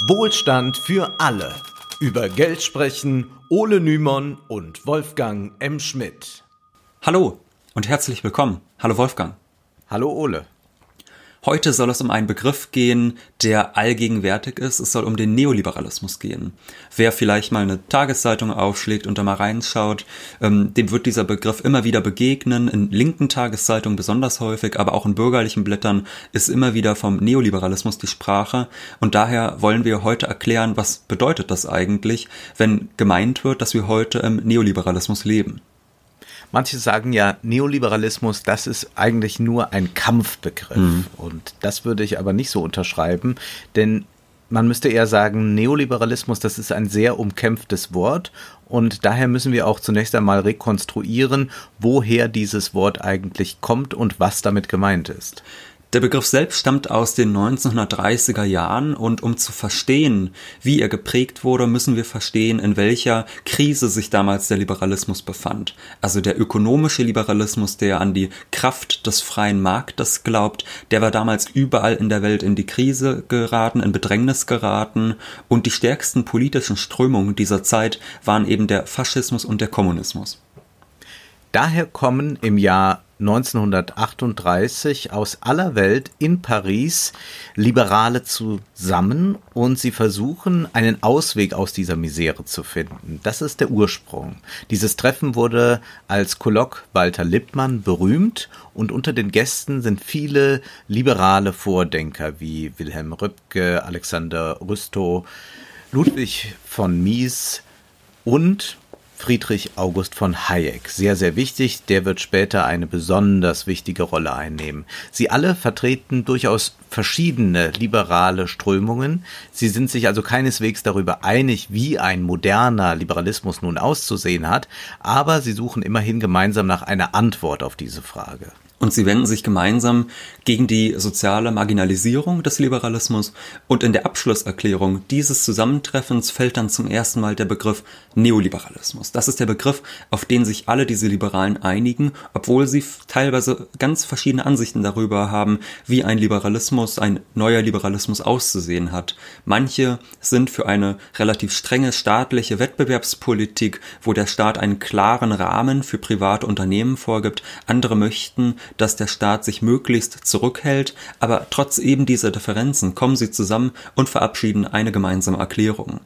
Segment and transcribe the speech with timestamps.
[0.00, 1.54] Wohlstand für alle.
[2.00, 5.80] Über Geld sprechen Ole Nymon und Wolfgang M.
[5.80, 6.44] Schmidt.
[7.00, 7.40] Hallo
[7.72, 8.60] und herzlich willkommen.
[8.78, 9.36] Hallo Wolfgang.
[9.88, 10.44] Hallo Ole.
[11.46, 14.80] Heute soll es um einen Begriff gehen, der allgegenwärtig ist.
[14.80, 16.54] Es soll um den Neoliberalismus gehen.
[16.96, 20.06] Wer vielleicht mal eine Tageszeitung aufschlägt und da mal reinschaut,
[20.40, 22.66] ähm, dem wird dieser Begriff immer wieder begegnen.
[22.66, 27.98] In linken Tageszeitungen besonders häufig, aber auch in bürgerlichen Blättern ist immer wieder vom Neoliberalismus
[27.98, 28.66] die Sprache.
[28.98, 33.86] Und daher wollen wir heute erklären, was bedeutet das eigentlich, wenn gemeint wird, dass wir
[33.86, 35.60] heute im Neoliberalismus leben.
[36.56, 40.78] Manche sagen ja, Neoliberalismus, das ist eigentlich nur ein Kampfbegriff.
[40.78, 41.04] Mhm.
[41.18, 43.34] Und das würde ich aber nicht so unterschreiben,
[43.74, 44.06] denn
[44.48, 48.32] man müsste eher sagen, Neoliberalismus, das ist ein sehr umkämpftes Wort
[48.70, 54.40] und daher müssen wir auch zunächst einmal rekonstruieren, woher dieses Wort eigentlich kommt und was
[54.40, 55.42] damit gemeint ist.
[55.92, 61.44] Der Begriff selbst stammt aus den 1930er Jahren und um zu verstehen, wie er geprägt
[61.44, 65.76] wurde, müssen wir verstehen, in welcher Krise sich damals der Liberalismus befand.
[66.00, 71.48] Also der ökonomische Liberalismus, der an die Kraft des freien Marktes glaubt, der war damals
[71.54, 75.14] überall in der Welt in die Krise geraten, in Bedrängnis geraten
[75.46, 80.42] und die stärksten politischen Strömungen dieser Zeit waren eben der Faschismus und der Kommunismus.
[81.52, 87.14] Daher kommen im Jahr 1938 aus aller Welt in Paris
[87.54, 93.20] Liberale zusammen und sie versuchen, einen Ausweg aus dieser Misere zu finden.
[93.22, 94.36] Das ist der Ursprung.
[94.70, 101.54] Dieses Treffen wurde als Kolloq Walter Lippmann berühmt und unter den Gästen sind viele liberale
[101.54, 105.24] Vordenker wie Wilhelm Röpke, Alexander Rüstow,
[105.90, 107.62] Ludwig von Mies
[108.26, 108.76] und
[109.16, 110.88] Friedrich August von Hayek.
[110.88, 111.84] Sehr, sehr wichtig.
[111.86, 114.84] Der wird später eine besonders wichtige Rolle einnehmen.
[115.10, 119.24] Sie alle vertreten durchaus verschiedene liberale Strömungen.
[119.52, 124.68] Sie sind sich also keineswegs darüber einig, wie ein moderner Liberalismus nun auszusehen hat,
[125.00, 128.52] aber sie suchen immerhin gemeinsam nach einer Antwort auf diese Frage.
[128.78, 130.10] Und sie wenden sich gemeinsam
[130.44, 133.32] gegen die soziale Marginalisierung des Liberalismus
[133.68, 137.82] und in der Abschlusserklärung dieses Zusammentreffens fällt dann zum ersten Mal der Begriff
[138.14, 139.12] Neoliberalismus.
[139.12, 144.04] Das ist der Begriff, auf den sich alle diese Liberalen einigen, obwohl sie teilweise ganz
[144.04, 149.16] verschiedene Ansichten darüber haben, wie ein Liberalismus, ein neuer Liberalismus auszusehen hat.
[149.46, 155.98] Manche sind für eine relativ strenge staatliche Wettbewerbspolitik, wo der Staat einen klaren Rahmen für
[155.98, 157.42] private Unternehmen vorgibt.
[157.66, 163.30] Andere möchten, dass der Staat sich möglichst zurückhält, aber trotz eben dieser Differenzen kommen sie
[163.30, 166.00] zusammen und verabschieden eine gemeinsame Erklärung.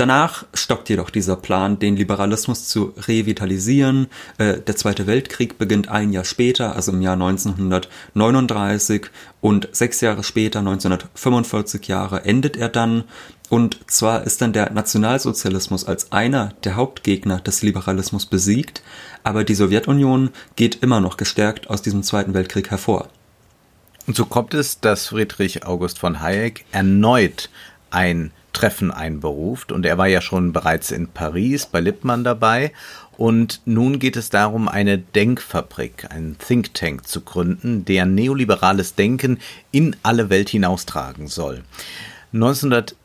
[0.00, 4.06] Danach stockt jedoch dieser Plan, den Liberalismus zu revitalisieren.
[4.38, 9.08] Äh, der Zweite Weltkrieg beginnt ein Jahr später, also im Jahr 1939
[9.42, 13.04] und sechs Jahre später, 1945 Jahre, endet er dann.
[13.50, 18.80] Und zwar ist dann der Nationalsozialismus als einer der Hauptgegner des Liberalismus besiegt,
[19.22, 23.10] aber die Sowjetunion geht immer noch gestärkt aus diesem Zweiten Weltkrieg hervor.
[24.06, 27.50] Und so kommt es, dass Friedrich August von Hayek erneut
[27.90, 32.72] ein Treffen einberuft und er war ja schon bereits in Paris bei Lippmann dabei
[33.16, 39.38] und nun geht es darum, eine Denkfabrik, einen Think Tank zu gründen, der neoliberales Denken
[39.72, 41.62] in alle Welt hinaustragen soll.
[42.32, 42.96] 1900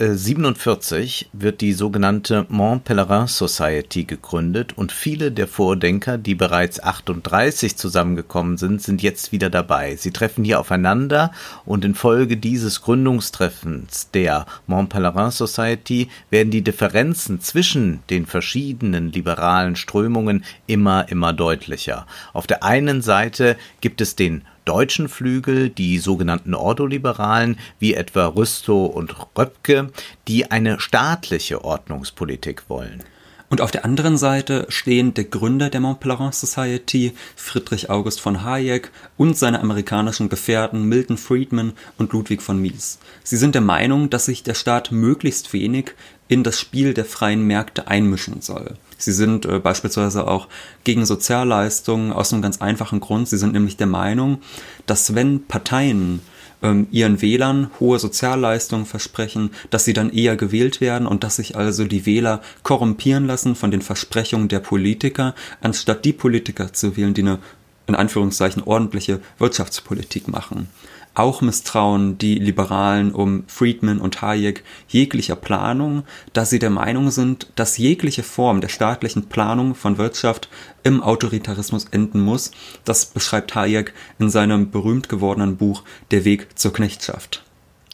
[0.00, 7.76] 1947 wird die sogenannte Mont Pelerin Society gegründet und viele der Vordenker, die bereits 38
[7.76, 9.96] zusammengekommen sind, sind jetzt wieder dabei.
[9.96, 11.32] Sie treffen hier aufeinander
[11.66, 19.76] und infolge dieses Gründungstreffens der Mont Pelerin Society werden die Differenzen zwischen den verschiedenen liberalen
[19.76, 22.06] Strömungen immer, immer deutlicher.
[22.32, 28.86] Auf der einen Seite gibt es den deutschen Flügel, die sogenannten Ordoliberalen, wie etwa Rüstow
[28.86, 29.90] und Röpke,
[30.28, 33.02] die eine staatliche Ordnungspolitik wollen.
[33.48, 38.44] Und auf der anderen Seite stehen der Gründer der Mont Pelerin Society, Friedrich August von
[38.44, 43.00] Hayek, und seine amerikanischen Gefährten Milton Friedman und Ludwig von Mies.
[43.24, 45.94] Sie sind der Meinung, dass sich der Staat möglichst wenig
[46.30, 48.76] in das Spiel der freien Märkte einmischen soll.
[48.96, 50.46] Sie sind äh, beispielsweise auch
[50.84, 53.28] gegen Sozialleistungen aus einem ganz einfachen Grund.
[53.28, 54.38] Sie sind nämlich der Meinung,
[54.86, 56.20] dass wenn Parteien
[56.62, 61.56] ähm, ihren Wählern hohe Sozialleistungen versprechen, dass sie dann eher gewählt werden und dass sich
[61.56, 67.12] also die Wähler korrumpieren lassen von den Versprechungen der Politiker, anstatt die Politiker zu wählen,
[67.12, 67.40] die eine
[67.88, 70.68] in Anführungszeichen ordentliche Wirtschaftspolitik machen.
[71.14, 77.48] Auch misstrauen die Liberalen um Friedman und Hayek jeglicher Planung, da sie der Meinung sind,
[77.56, 80.48] dass jegliche Form der staatlichen Planung von Wirtschaft
[80.82, 82.52] im Autoritarismus enden muss.
[82.84, 87.44] Das beschreibt Hayek in seinem berühmt gewordenen Buch Der Weg zur Knechtschaft.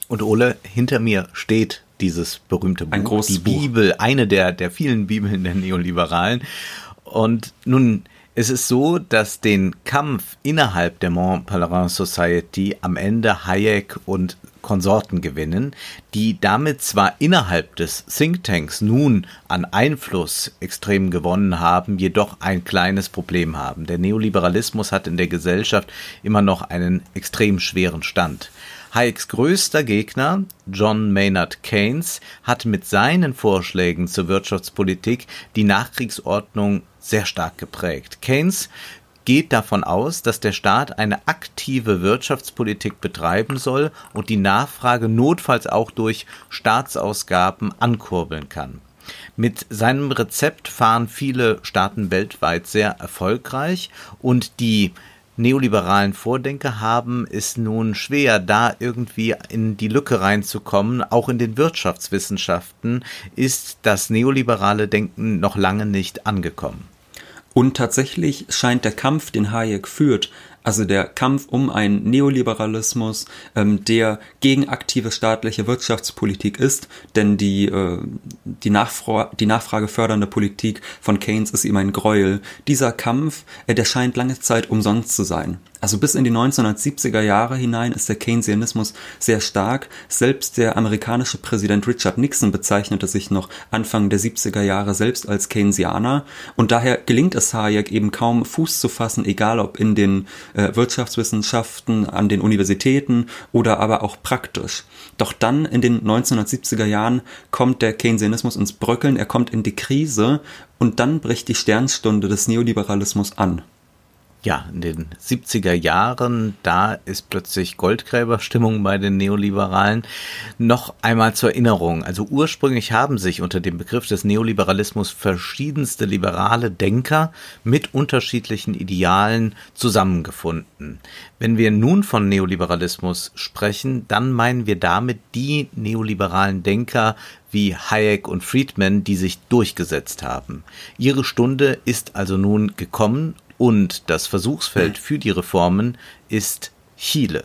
[0.08, 4.70] Und Ole, hinter mir steht dieses berühmte Buch, Ein großes die Bibel, eine der, der
[4.70, 6.42] vielen Bibeln der Neoliberalen.
[7.04, 8.04] Und nun,
[8.38, 14.36] es ist so, dass den Kampf innerhalb der Mont Pelerin Society am Ende Hayek und
[14.60, 15.74] Konsorten gewinnen,
[16.12, 23.08] die damit zwar innerhalb des Thinktanks nun an Einfluss extrem gewonnen haben, jedoch ein kleines
[23.08, 23.86] Problem haben.
[23.86, 25.90] Der Neoliberalismus hat in der Gesellschaft
[26.22, 28.50] immer noch einen extrem schweren Stand.
[28.94, 37.26] Hayeks größter Gegner, John Maynard Keynes, hat mit seinen Vorschlägen zur Wirtschaftspolitik die Nachkriegsordnung sehr
[37.26, 38.22] stark geprägt.
[38.22, 38.68] Keynes
[39.26, 45.66] geht davon aus, dass der Staat eine aktive Wirtschaftspolitik betreiben soll und die Nachfrage notfalls
[45.66, 48.80] auch durch Staatsausgaben ankurbeln kann.
[49.36, 53.90] Mit seinem Rezept fahren viele Staaten weltweit sehr erfolgreich
[54.20, 54.92] und die
[55.36, 61.02] neoliberalen Vordenker haben es nun schwer, da irgendwie in die Lücke reinzukommen.
[61.02, 63.04] Auch in den Wirtschaftswissenschaften
[63.34, 66.88] ist das neoliberale Denken noch lange nicht angekommen.
[67.54, 70.30] Und tatsächlich scheint der Kampf, den Hayek führt,
[70.66, 77.66] also der Kampf um einen Neoliberalismus, ähm, der gegen aktive staatliche Wirtschaftspolitik ist, denn die,
[77.66, 77.98] äh,
[78.44, 82.40] die, Nachfra die Nachfrage fördernde Politik von Keynes ist ihm ein Gräuel.
[82.66, 85.58] Dieser Kampf, äh, der scheint lange Zeit umsonst zu sein.
[85.80, 89.88] Also bis in die 1970er Jahre hinein ist der Keynesianismus sehr stark.
[90.08, 95.48] Selbst der amerikanische Präsident Richard Nixon bezeichnete sich noch Anfang der 70er Jahre selbst als
[95.48, 96.24] Keynesianer.
[96.56, 100.26] Und daher gelingt es Hayek eben kaum Fuß zu fassen, egal ob in den
[100.56, 104.84] Wirtschaftswissenschaften, an den Universitäten oder aber auch praktisch.
[105.18, 109.76] Doch dann in den 1970er Jahren kommt der Keynesianismus ins Bröckeln, er kommt in die
[109.76, 110.40] Krise
[110.78, 113.62] und dann bricht die Sternstunde des Neoliberalismus an
[114.42, 120.04] ja, in den 70er Jahren, da ist plötzlich Goldgräberstimmung bei den Neoliberalen.
[120.58, 122.04] Noch einmal zur Erinnerung.
[122.04, 127.32] Also ursprünglich haben sich unter dem Begriff des Neoliberalismus verschiedenste liberale Denker
[127.64, 131.00] mit unterschiedlichen Idealen zusammengefunden.
[131.40, 137.16] Wenn wir nun von Neoliberalismus sprechen, dann meinen wir damit die neoliberalen Denker
[137.50, 140.62] wie Hayek und Friedman, die sich durchgesetzt haben.
[140.98, 145.96] Ihre Stunde ist also nun gekommen und das Versuchsfeld für die Reformen
[146.28, 147.44] ist Chile.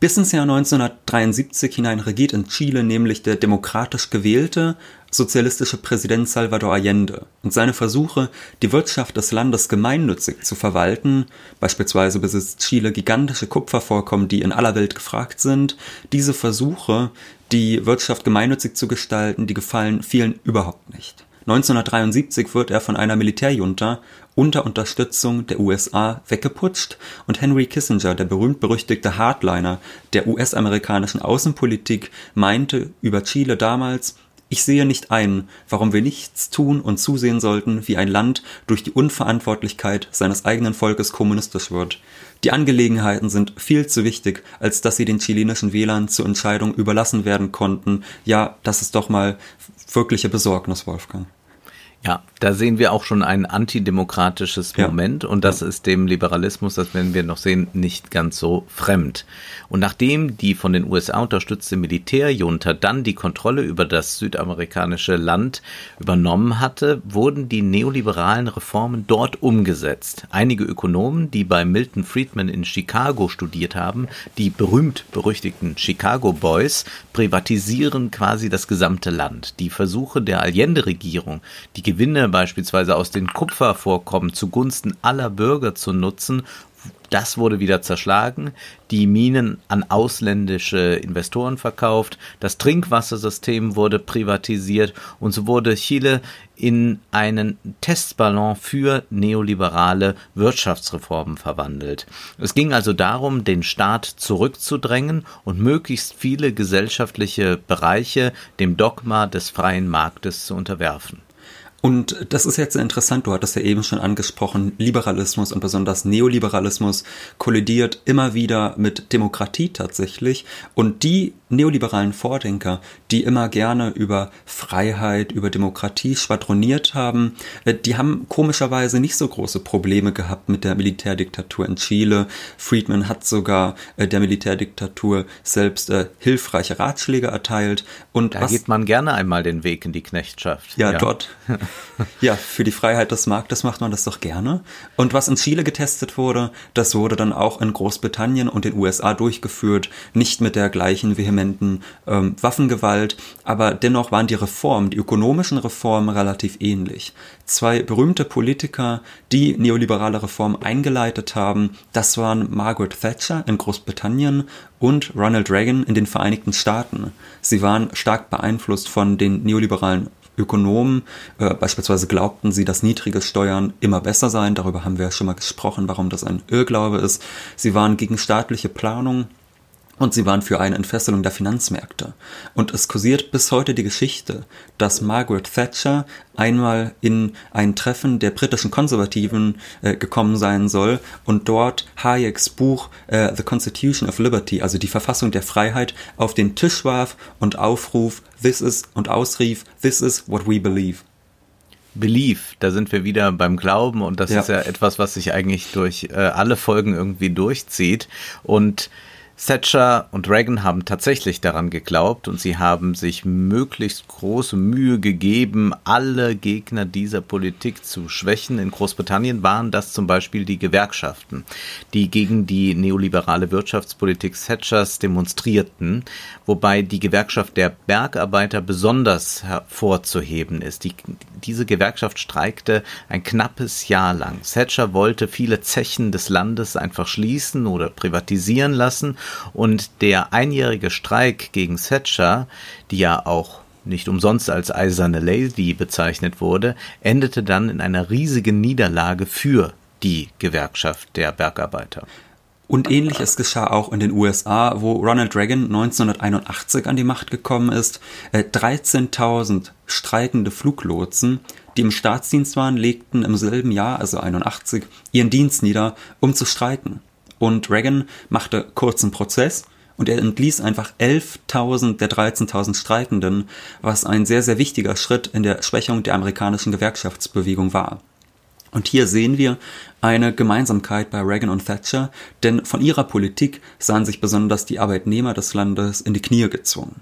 [0.00, 4.76] Bis ins Jahr 1973 hinein regiert in Chile nämlich der demokratisch gewählte
[5.10, 8.30] sozialistische Präsident Salvador Allende und seine Versuche,
[8.62, 11.26] die Wirtschaft des Landes gemeinnützig zu verwalten,
[11.58, 15.76] beispielsweise besitzt Chile gigantische Kupfervorkommen, die in aller Welt gefragt sind,
[16.12, 17.10] diese Versuche,
[17.52, 21.24] die Wirtschaft gemeinnützig zu gestalten, die gefallen vielen überhaupt nicht.
[21.40, 24.00] 1973 wird er von einer Militärjunta
[24.40, 26.96] unter Unterstützung der USA weggeputscht
[27.26, 29.80] und Henry Kissinger, der berühmt-berüchtigte Hardliner
[30.14, 34.16] der US-amerikanischen Außenpolitik, meinte über Chile damals,
[34.48, 38.82] ich sehe nicht ein, warum wir nichts tun und zusehen sollten, wie ein Land durch
[38.82, 42.00] die Unverantwortlichkeit seines eigenen Volkes kommunistisch wird.
[42.42, 47.26] Die Angelegenheiten sind viel zu wichtig, als dass sie den chilenischen Wählern zur Entscheidung überlassen
[47.26, 48.04] werden konnten.
[48.24, 49.36] Ja, das ist doch mal
[49.92, 51.26] wirkliche Besorgnis, Wolfgang.
[52.02, 55.28] Ja, da sehen wir auch schon ein antidemokratisches Moment ja.
[55.28, 59.26] und das ist dem Liberalismus, das werden wir noch sehen, nicht ganz so fremd.
[59.68, 65.60] Und nachdem die von den USA unterstützte Militärjunta dann die Kontrolle über das südamerikanische Land
[65.98, 70.26] übernommen hatte, wurden die neoliberalen Reformen dort umgesetzt.
[70.30, 76.86] Einige Ökonomen, die bei Milton Friedman in Chicago studiert haben, die berühmt berüchtigten Chicago Boys,
[77.12, 79.60] privatisieren quasi das gesamte Land.
[79.60, 81.42] Die Versuche der Allende-Regierung,
[81.76, 86.44] die Gewinne beispielsweise aus den Kupfervorkommen zugunsten aller Bürger zu nutzen,
[87.10, 88.52] das wurde wieder zerschlagen,
[88.92, 96.20] die Minen an ausländische Investoren verkauft, das Trinkwassersystem wurde privatisiert und so wurde Chile
[96.54, 102.06] in einen Testballon für neoliberale Wirtschaftsreformen verwandelt.
[102.38, 109.50] Es ging also darum, den Staat zurückzudrängen und möglichst viele gesellschaftliche Bereiche dem Dogma des
[109.50, 111.22] freien Marktes zu unterwerfen.
[111.82, 116.04] Und das ist jetzt sehr interessant, du hattest ja eben schon angesprochen, Liberalismus und besonders
[116.04, 117.04] Neoliberalismus
[117.38, 120.44] kollidiert immer wieder mit Demokratie tatsächlich.
[120.74, 127.96] Und die neoliberalen Vordenker, die immer gerne über Freiheit, über Demokratie schwadroniert haben, äh, die
[127.96, 132.26] haben komischerweise nicht so große Probleme gehabt mit der Militärdiktatur in Chile.
[132.56, 137.84] Friedman hat sogar äh, der Militärdiktatur selbst äh, hilfreiche Ratschläge erteilt.
[138.12, 140.76] Und da was, geht man gerne einmal den Weg in die Knechtschaft.
[140.76, 140.98] Ja, ja.
[140.98, 141.30] dort
[142.20, 144.62] ja, für die Freiheit des Marktes macht man das doch gerne.
[144.96, 149.14] Und was in Chile getestet wurde, das wurde dann auch in Großbritannien und den USA
[149.14, 155.58] durchgeführt, nicht mit der gleichen vehementen ähm, Waffengewalt, aber dennoch waren die Reformen, die ökonomischen
[155.58, 157.12] Reformen relativ ähnlich.
[157.44, 164.48] Zwei berühmte Politiker, die neoliberale Reformen eingeleitet haben, das waren Margaret Thatcher in Großbritannien
[164.78, 167.12] und Ronald Reagan in den Vereinigten Staaten.
[167.40, 170.08] Sie waren stark beeinflusst von den neoliberalen
[170.40, 171.02] Ökonomen
[171.38, 174.54] äh, beispielsweise glaubten sie, dass niedrige Steuern immer besser seien.
[174.54, 177.22] Darüber haben wir ja schon mal gesprochen, warum das ein Irrglaube ist.
[177.56, 179.26] Sie waren gegen staatliche Planung
[180.00, 182.14] und sie waren für eine Entfesselung der Finanzmärkte.
[182.54, 184.46] Und es kursiert bis heute die Geschichte,
[184.78, 191.50] dass Margaret Thatcher einmal in ein Treffen der britischen Konservativen äh, gekommen sein soll und
[191.50, 196.54] dort Hayeks Buch äh, The Constitution of Liberty, also die Verfassung der Freiheit, auf den
[196.54, 201.00] Tisch warf und aufruf, this is und ausrief, this is what we believe.
[201.94, 204.40] Belief, da sind wir wieder beim Glauben und das ja.
[204.40, 208.08] ist ja etwas, was sich eigentlich durch äh, alle Folgen irgendwie durchzieht
[208.42, 208.88] und
[209.46, 215.72] Thatcher und Reagan haben tatsächlich daran geglaubt und sie haben sich möglichst große Mühe gegeben,
[215.84, 218.58] alle Gegner dieser Politik zu schwächen.
[218.58, 221.44] In Großbritannien waren das zum Beispiel die Gewerkschaften,
[221.94, 226.04] die gegen die neoliberale Wirtschaftspolitik Thatchers demonstrierten,
[226.44, 230.84] wobei die Gewerkschaft der Bergarbeiter besonders hervorzuheben ist.
[230.84, 230.92] Die,
[231.42, 234.42] diese Gewerkschaft streikte ein knappes Jahr lang.
[234.42, 239.16] Thatcher wollte viele Zechen des Landes einfach schließen oder privatisieren lassen
[239.52, 242.46] und der einjährige Streik gegen Thatcher,
[242.90, 248.60] die ja auch nicht umsonst als eiserne Lady bezeichnet wurde, endete dann in einer riesigen
[248.60, 249.72] Niederlage für
[250.02, 252.06] die Gewerkschaft der Bergarbeiter.
[252.68, 257.72] Und ähnliches geschah auch in den USA, wo Ronald Reagan 1981 an die Macht gekommen
[257.72, 258.00] ist.
[258.32, 261.40] 13.000 äh, streikende Fluglotsen,
[261.76, 266.44] die im Staatsdienst waren, legten im selben Jahr, also 81, ihren Dienst nieder, um zu
[266.44, 267.00] streiken
[267.40, 269.64] und Reagan machte kurzen Prozess
[269.96, 273.48] und er entließ einfach 11.000 der 13.000 Streikenden,
[273.82, 278.00] was ein sehr, sehr wichtiger Schritt in der Schwächung der amerikanischen Gewerkschaftsbewegung war.
[278.70, 279.58] Und hier sehen wir
[280.00, 285.34] eine Gemeinsamkeit bei Reagan und Thatcher, denn von ihrer Politik sahen sich besonders die Arbeitnehmer
[285.34, 287.00] des Landes in die Knie gezwungen.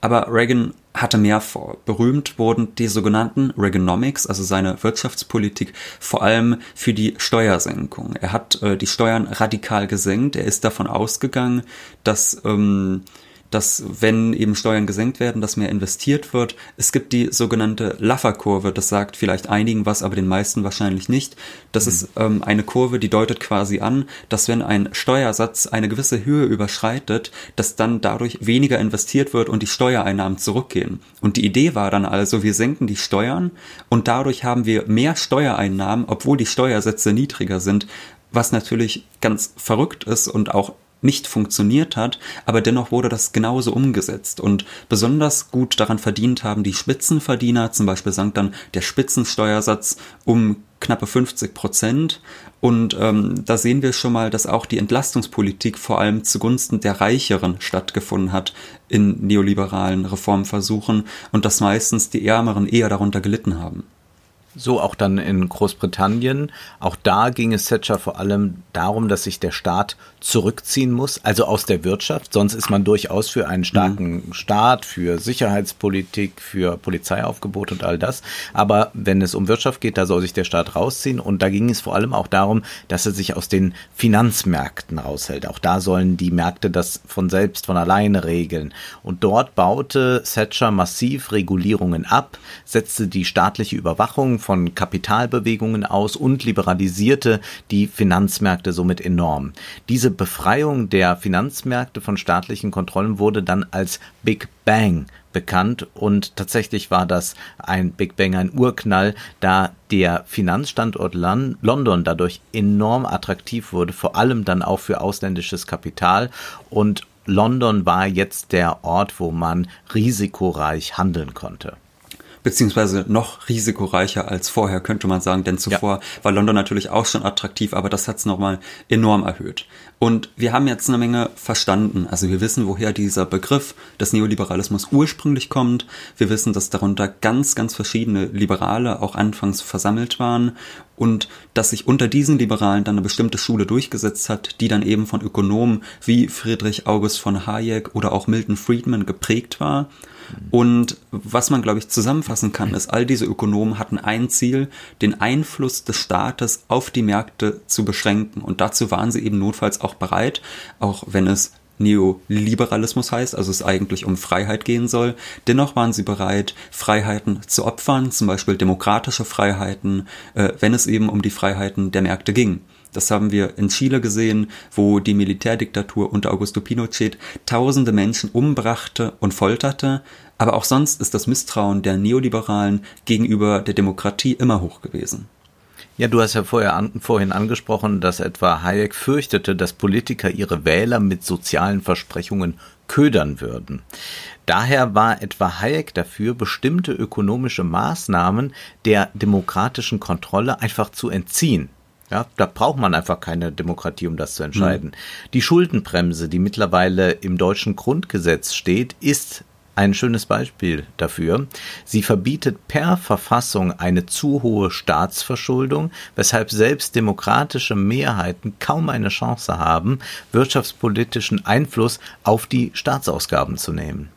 [0.00, 1.78] Aber Reagan hatte mehr vor.
[1.84, 8.14] Berühmt wurden die sogenannten Reaganomics, also seine Wirtschaftspolitik, vor allem für die Steuersenkung.
[8.16, 10.36] Er hat äh, die Steuern radikal gesenkt.
[10.36, 11.62] Er ist davon ausgegangen,
[12.04, 13.02] dass ähm,
[13.50, 16.56] dass wenn eben Steuern gesenkt werden, dass mehr investiert wird.
[16.76, 21.36] Es gibt die sogenannte Laffer-Kurve, das sagt vielleicht einigen was, aber den meisten wahrscheinlich nicht.
[21.72, 21.90] Das mhm.
[21.90, 26.44] ist ähm, eine Kurve, die deutet quasi an, dass wenn ein Steuersatz eine gewisse Höhe
[26.44, 31.00] überschreitet, dass dann dadurch weniger investiert wird und die Steuereinnahmen zurückgehen.
[31.20, 33.50] Und die Idee war dann also, wir senken die Steuern
[33.88, 37.86] und dadurch haben wir mehr Steuereinnahmen, obwohl die Steuersätze niedriger sind,
[38.30, 43.72] was natürlich ganz verrückt ist und auch nicht funktioniert hat, aber dennoch wurde das genauso
[43.72, 49.96] umgesetzt und besonders gut daran verdient haben die Spitzenverdiener, zum Beispiel sank dann der Spitzensteuersatz
[50.24, 52.20] um knappe 50 Prozent
[52.60, 57.00] und ähm, da sehen wir schon mal, dass auch die Entlastungspolitik vor allem zugunsten der
[57.00, 58.52] Reicheren stattgefunden hat
[58.88, 63.84] in neoliberalen Reformversuchen und dass meistens die Ärmeren eher darunter gelitten haben.
[64.58, 66.50] So auch dann in Großbritannien.
[66.80, 71.44] Auch da ging es Thatcher vor allem darum, dass sich der Staat zurückziehen muss, also
[71.44, 72.32] aus der Wirtschaft.
[72.32, 74.32] Sonst ist man durchaus für einen starken mhm.
[74.32, 78.22] Staat, für Sicherheitspolitik, für Polizeiaufgebot und all das.
[78.52, 81.20] Aber wenn es um Wirtschaft geht, da soll sich der Staat rausziehen.
[81.20, 85.46] Und da ging es vor allem auch darum, dass er sich aus den Finanzmärkten raushält.
[85.46, 88.74] Auch da sollen die Märkte das von selbst, von alleine regeln.
[89.04, 96.42] Und dort baute Thatcher massiv Regulierungen ab, setzte die staatliche Überwachung von Kapitalbewegungen aus und
[96.42, 97.38] liberalisierte
[97.70, 99.52] die Finanzmärkte somit enorm.
[99.90, 106.90] Diese Befreiung der Finanzmärkte von staatlichen Kontrollen wurde dann als Big Bang bekannt und tatsächlich
[106.90, 113.92] war das ein Big Bang, ein Urknall, da der Finanzstandort London dadurch enorm attraktiv wurde,
[113.92, 116.30] vor allem dann auch für ausländisches Kapital
[116.70, 121.76] und London war jetzt der Ort, wo man risikoreich handeln konnte
[122.42, 126.24] beziehungsweise noch risikoreicher als vorher, könnte man sagen, denn zuvor ja.
[126.24, 129.66] war London natürlich auch schon attraktiv, aber das hat es nochmal enorm erhöht.
[129.98, 132.06] Und wir haben jetzt eine Menge verstanden.
[132.08, 135.86] Also wir wissen, woher dieser Begriff des Neoliberalismus ursprünglich kommt.
[136.16, 140.56] Wir wissen, dass darunter ganz, ganz verschiedene Liberale auch anfangs versammelt waren
[140.94, 145.06] und dass sich unter diesen Liberalen dann eine bestimmte Schule durchgesetzt hat, die dann eben
[145.06, 149.88] von Ökonomen wie Friedrich August von Hayek oder auch Milton Friedman geprägt war
[150.50, 154.68] Und was man, glaube ich, zusammenfassen kann, ist, all diese Ökonomen hatten ein Ziel,
[155.02, 158.42] den Einfluss des Staates auf die Märkte zu beschränken.
[158.42, 160.42] Und dazu waren sie eben notfalls auch bereit,
[160.78, 165.14] auch wenn es Neoliberalismus heißt, also es eigentlich um Freiheit gehen soll.
[165.46, 171.08] Dennoch waren sie bereit, Freiheiten zu opfern, zum Beispiel demokratische Freiheiten, äh, wenn es eben
[171.08, 172.60] um die Freiheiten der Märkte ging.
[172.92, 179.14] Das haben wir in Chile gesehen, wo die Militärdiktatur unter Augusto Pinochet tausende Menschen umbrachte
[179.20, 180.02] und folterte.
[180.38, 185.28] Aber auch sonst ist das Misstrauen der Neoliberalen gegenüber der Demokratie immer hoch gewesen.
[185.98, 190.64] Ja, du hast ja vorher an, vorhin angesprochen, dass etwa Hayek fürchtete, dass Politiker ihre
[190.64, 192.54] Wähler mit sozialen Versprechungen
[192.86, 193.82] ködern würden.
[194.46, 198.54] Daher war etwa Hayek dafür, bestimmte ökonomische Maßnahmen
[198.84, 201.68] der demokratischen Kontrolle einfach zu entziehen.
[202.10, 204.90] Ja, da braucht man einfach keine Demokratie, um das zu entscheiden.
[204.90, 205.30] Mhm.
[205.34, 209.44] Die Schuldenbremse, die mittlerweile im deutschen Grundgesetz steht, ist
[209.78, 211.46] ein schönes Beispiel dafür.
[211.84, 219.56] Sie verbietet per Verfassung eine zu hohe Staatsverschuldung, weshalb selbst demokratische Mehrheiten kaum eine Chance
[219.56, 220.00] haben,
[220.32, 224.08] wirtschaftspolitischen Einfluss auf die Staatsausgaben zu nehmen.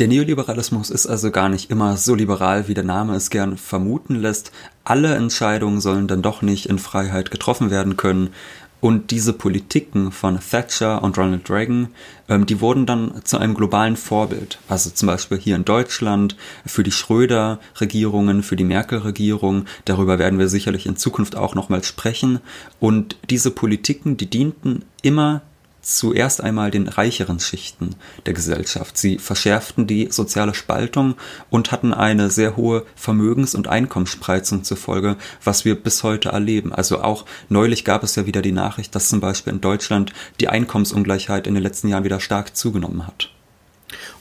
[0.00, 4.16] Der Neoliberalismus ist also gar nicht immer so liberal, wie der Name es gern vermuten
[4.16, 4.50] lässt.
[4.82, 8.30] Alle Entscheidungen sollen dann doch nicht in Freiheit getroffen werden können.
[8.80, 11.88] Und diese Politiken von Thatcher und Ronald Reagan,
[12.28, 14.58] ähm, die wurden dann zu einem globalen Vorbild.
[14.68, 16.36] Also zum Beispiel hier in Deutschland
[16.66, 19.66] für die Schröder-Regierungen, für die Merkel-Regierung.
[19.84, 22.40] Darüber werden wir sicherlich in Zukunft auch nochmal sprechen.
[22.80, 25.42] Und diese Politiken, die dienten immer
[25.84, 27.94] zuerst einmal den reicheren Schichten
[28.26, 28.96] der Gesellschaft.
[28.98, 31.14] Sie verschärften die soziale Spaltung
[31.50, 36.72] und hatten eine sehr hohe Vermögens- und Einkommensspreizung zur Folge, was wir bis heute erleben.
[36.72, 40.48] Also auch neulich gab es ja wieder die Nachricht, dass zum Beispiel in Deutschland die
[40.48, 43.30] Einkommensungleichheit in den letzten Jahren wieder stark zugenommen hat.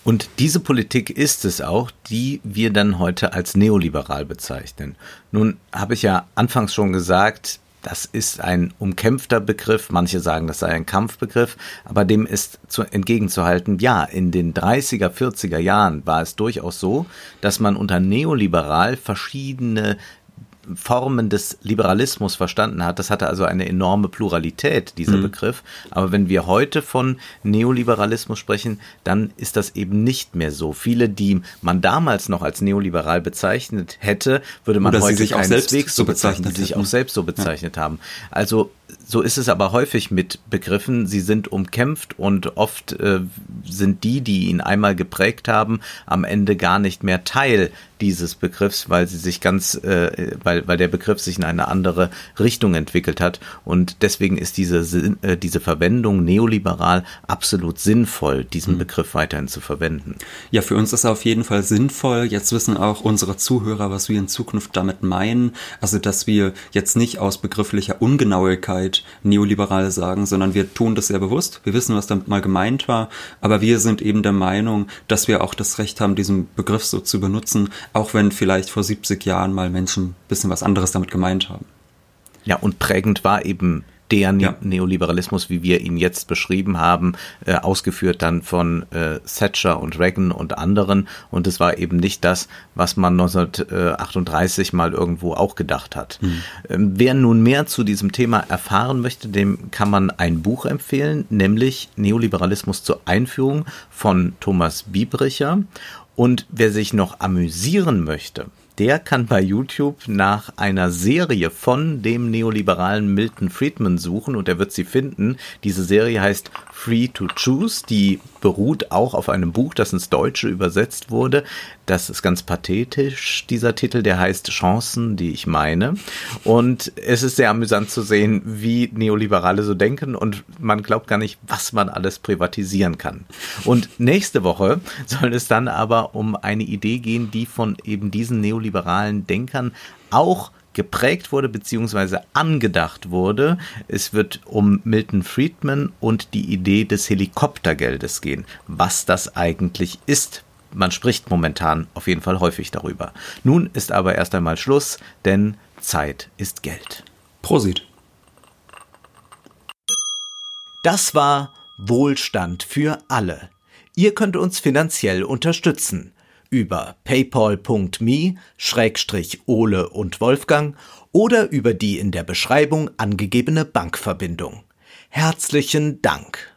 [0.04, 4.96] Und diese Politik ist es auch, die wir dann heute als neoliberal bezeichnen.
[5.32, 9.92] Nun habe ich ja anfangs schon gesagt, das ist ein umkämpfter Begriff.
[9.92, 11.58] Manche sagen, das sei ein Kampfbegriff.
[11.86, 17.06] Aber dem ist zu, entgegenzuhalten, ja, in den 30er, 40er Jahren war es durchaus so,
[17.42, 19.98] dass man unter neoliberal verschiedene
[20.76, 23.00] Formen des Liberalismus verstanden hat.
[23.00, 25.24] Das hatte also eine enorme Pluralität, dieser mhm.
[25.24, 25.64] Begriff.
[25.92, 30.74] Aber wenn wir heute von Neoliberalismus sprechen, dann ist das eben nicht mehr so.
[30.74, 35.96] Viele, die man damals noch als neoliberal bezeichnet hätte, würde man Oder heute sich keineswegs
[35.96, 37.84] so bezeichnet, die sich auch selbst so bezeichnet ja.
[37.84, 38.00] haben.
[38.32, 38.72] Also
[39.06, 41.08] so ist es aber häufig mit Begriffen.
[41.08, 43.22] Sie sind umkämpft und oft äh,
[43.66, 48.90] sind die, die ihn einmal geprägt haben, am Ende gar nicht mehr Teil dieses Begriffs,
[48.90, 53.22] weil sie sich ganz, äh, weil, weil der Begriff sich in eine andere Richtung entwickelt
[53.22, 53.40] hat.
[53.64, 58.80] Und deswegen ist diese, äh, diese Verwendung neoliberal absolut sinnvoll, diesen mhm.
[58.80, 60.16] Begriff weiterhin zu verwenden.
[60.52, 62.26] Ja, für uns ist er auf jeden Fall sinnvoll.
[62.26, 65.54] Jetzt wissen auch unsere Zuhörer, was wir in Zukunft damit meinen.
[65.80, 68.73] Also, dass wir jetzt nicht aus begrifflicher Ungenauigkeit
[69.24, 71.62] neoliberal sagen, sondern wir tun das sehr bewusst.
[71.64, 73.10] Wir wissen, was damit mal gemeint war.
[73.42, 77.00] Aber wir sind eben der Meinung, dass wir auch das Recht haben, diesen Begriff so
[77.00, 81.12] zu benutzen, auch wenn vielleicht vor 70 Jahren mal Menschen ein bisschen was anderes damit
[81.12, 81.66] gemeint haben.
[82.46, 84.56] Ja, und prägend war eben der ja.
[84.62, 87.14] Neoliberalismus, wie wir ihn jetzt beschrieben haben,
[87.48, 91.08] äh, ausgeführt dann von äh, Thatcher und Reagan und anderen.
[91.32, 96.20] Und es war eben nicht das, was man 1938 mal irgendwo auch gedacht hat.
[96.22, 96.44] Mhm.
[96.70, 101.26] Ähm, wer nun mehr zu diesem Thema erfahren möchte, dem kann man ein Buch empfehlen,
[101.32, 105.64] nämlich Neoliberalismus zur Einführung von Thomas Biebricher.
[106.16, 108.46] Und wer sich noch amüsieren möchte,
[108.78, 114.60] der kann bei YouTube nach einer Serie von dem neoliberalen Milton Friedman suchen und er
[114.60, 115.38] wird sie finden.
[115.64, 117.84] Diese Serie heißt Free to Choose.
[117.88, 121.44] Die beruht auch auf einem Buch, das ins Deutsche übersetzt wurde.
[121.86, 125.96] Das ist ganz pathetisch, dieser Titel, der heißt Chancen, die ich meine.
[126.44, 131.18] Und es ist sehr amüsant zu sehen, wie Neoliberale so denken und man glaubt gar
[131.18, 133.26] nicht, was man alles privatisieren kann.
[133.66, 138.42] Und nächste Woche soll es dann aber um eine Idee gehen, die von eben diesen
[138.64, 139.74] neoliberalen Denkern
[140.10, 142.20] auch geprägt wurde bzw.
[142.34, 143.58] angedacht wurde.
[143.88, 148.46] Es wird um Milton Friedman und die Idee des Helikoptergeldes gehen.
[148.68, 150.44] Was das eigentlich ist.
[150.74, 153.14] Man spricht momentan auf jeden Fall häufig darüber.
[153.44, 157.04] Nun ist aber erst einmal Schluss, denn Zeit ist Geld.
[157.44, 157.86] Prosit.
[160.84, 163.50] Das war Wohlstand für alle.
[163.96, 166.13] Ihr könnt uns finanziell unterstützen
[166.54, 167.90] über paypal.me-ole
[169.90, 170.78] und Wolfgang
[171.12, 174.64] oder über die in der Beschreibung angegebene Bankverbindung.
[175.10, 176.53] Herzlichen Dank.